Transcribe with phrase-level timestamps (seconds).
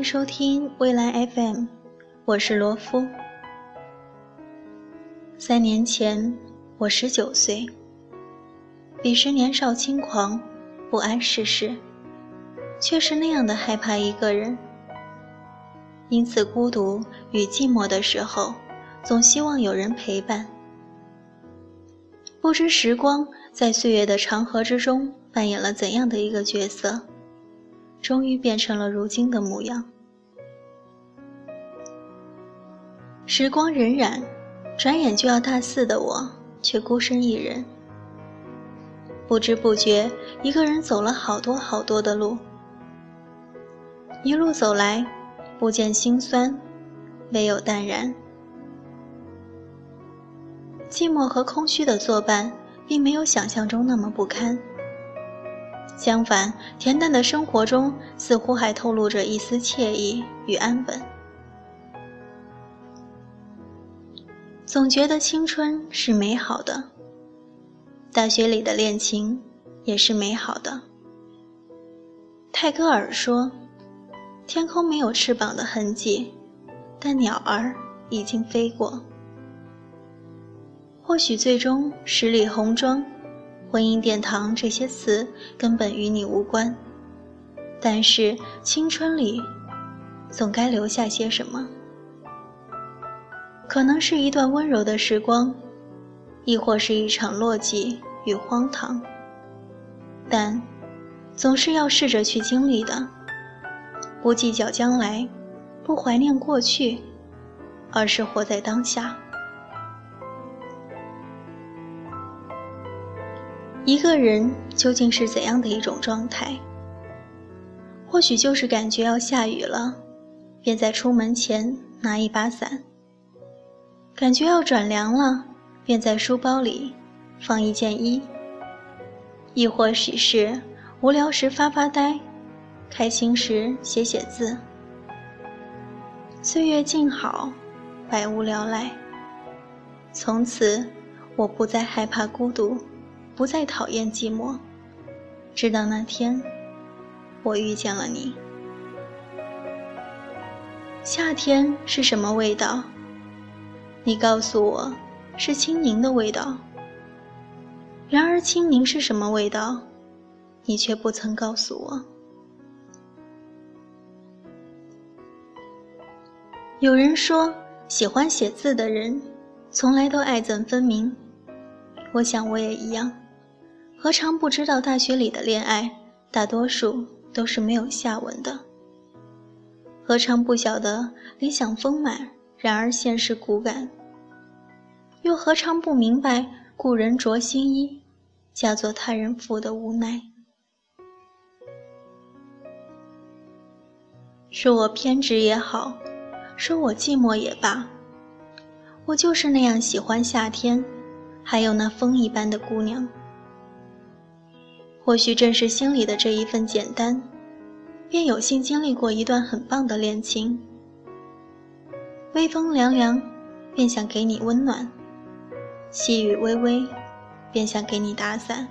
[0.00, 1.66] 欢迎收听未来 FM，
[2.24, 3.06] 我是罗夫。
[5.36, 6.34] 三年前，
[6.78, 7.66] 我十九岁，
[9.02, 10.40] 彼时年少轻狂，
[10.90, 11.76] 不谙世事，
[12.80, 14.56] 却是那样的害怕一个人。
[16.08, 18.54] 因此，孤独与寂寞的时候，
[19.04, 20.46] 总希望有人陪伴。
[22.40, 27.02] 不知时光在岁月的长河之中扮演了怎样的一个角色。
[28.00, 29.84] 终于变成了如今的模样。
[33.26, 34.22] 时光荏苒，
[34.76, 36.28] 转眼就要大四的我，
[36.60, 37.64] 却孤身一人。
[39.28, 40.10] 不知不觉，
[40.42, 42.36] 一个人走了好多好多的路。
[44.24, 45.06] 一路走来，
[45.58, 46.58] 不见心酸，
[47.32, 48.12] 唯有淡然。
[50.88, 52.50] 寂寞和空虚的作伴，
[52.88, 54.58] 并没有想象中那么不堪。
[56.00, 61.02] 相反，恬淡的生活中似乎还透露着一丝惬意与安稳。
[64.64, 66.82] 总觉得青春是美好的，
[68.14, 69.38] 大学里的恋情
[69.84, 70.80] 也是美好的。
[72.50, 73.52] 泰戈尔说
[74.48, 76.32] ：“天空没有翅膀的痕迹，
[76.98, 77.74] 但鸟儿
[78.08, 79.04] 已经飞过。”
[81.04, 83.04] 或许最终十里红妆。
[83.70, 85.24] 婚姻殿堂这些词
[85.56, 86.74] 根本与你无关，
[87.80, 89.40] 但是青春里，
[90.28, 91.64] 总该留下些什么？
[93.68, 95.54] 可能是一段温柔的时光，
[96.44, 99.00] 亦或是一场落寂与荒唐。
[100.28, 100.60] 但，
[101.36, 103.06] 总是要试着去经历的。
[104.20, 105.26] 不计较将来，
[105.84, 106.98] 不怀念过去，
[107.92, 109.16] 而是活在当下。
[113.86, 116.54] 一个人究竟是怎样的一种状态？
[118.06, 119.94] 或许就是感觉要下雨了，
[120.62, 122.68] 便在出门前拿一把伞；
[124.14, 125.44] 感觉要转凉了，
[125.84, 126.94] 便在书包里
[127.40, 128.20] 放一件衣；
[129.54, 130.60] 亦或许是
[131.00, 132.18] 无聊时发发呆，
[132.90, 134.56] 开心时写写字。
[136.42, 137.50] 岁月静好，
[138.08, 138.90] 百无聊赖。
[140.12, 140.84] 从此，
[141.36, 142.76] 我不再害怕孤独。
[143.40, 144.54] 不再讨厌寂寞，
[145.54, 146.42] 直到那天，
[147.42, 148.34] 我遇见了你。
[151.02, 152.84] 夏天是什么味道？
[154.04, 154.94] 你告诉我，
[155.38, 156.54] 是青柠的味道。
[158.10, 159.80] 然而，青柠是什么味道？
[160.66, 162.04] 你却不曾告诉我。
[166.80, 167.50] 有人说，
[167.88, 169.18] 喜欢写字的人，
[169.70, 171.10] 从来都爱憎分明。
[172.12, 173.10] 我想，我也一样。
[174.02, 175.94] 何尝不知道大学里的恋爱，
[176.30, 178.58] 大多数都是没有下文的？
[180.02, 183.90] 何尝不晓得理想丰满，然而现实骨感？
[185.20, 186.46] 又何尝不明白
[186.78, 188.00] 故人着新衣，
[188.54, 190.18] 嫁作他人妇的无奈？
[194.50, 195.92] 说我偏执也好，
[196.56, 197.86] 说我寂寞也罢，
[199.04, 200.82] 我就是那样喜欢夏天，
[201.44, 203.06] 还有那风一般的姑娘。
[205.10, 207.20] 或许正是心里的这一份简单，
[208.08, 210.56] 便有幸经历过一段很棒的恋情。
[212.34, 213.20] 微风凉凉，
[213.74, 214.86] 便想给你温暖；
[215.90, 216.86] 细雨微微，
[217.50, 218.68] 便想给你打伞。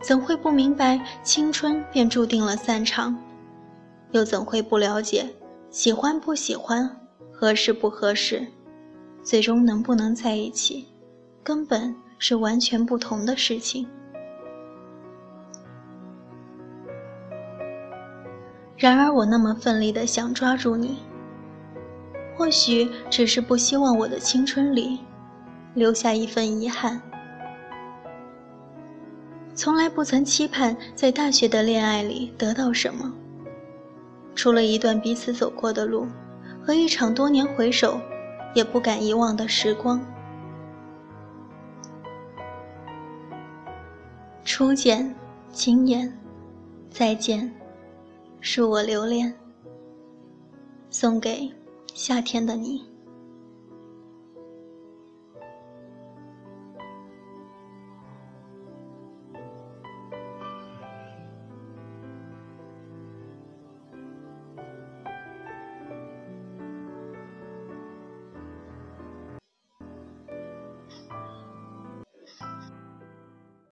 [0.00, 3.16] 怎会不明白青春便注定了散场？
[4.10, 5.32] 又怎会不了解
[5.70, 6.90] 喜欢不喜欢、
[7.30, 8.44] 合适不合适，
[9.22, 10.88] 最终能不能在一起，
[11.44, 13.86] 根本是完全不同的事情。
[18.82, 20.98] 然而，我那么奋力的想抓住你，
[22.36, 24.98] 或许只是不希望我的青春里
[25.74, 27.00] 留下一份遗憾。
[29.54, 33.12] 从来不曾期盼在大学的恋爱里得到什么，
[34.34, 36.08] 除了一段彼此走过的路，
[36.60, 38.00] 和一场多年回首
[38.52, 40.04] 也不敢遗忘的时光。
[44.44, 45.14] 初见，
[45.52, 46.12] 惊艳，
[46.90, 47.61] 再见。
[48.44, 49.32] 是我留恋，
[50.90, 51.48] 送给
[51.94, 52.84] 夏天的你。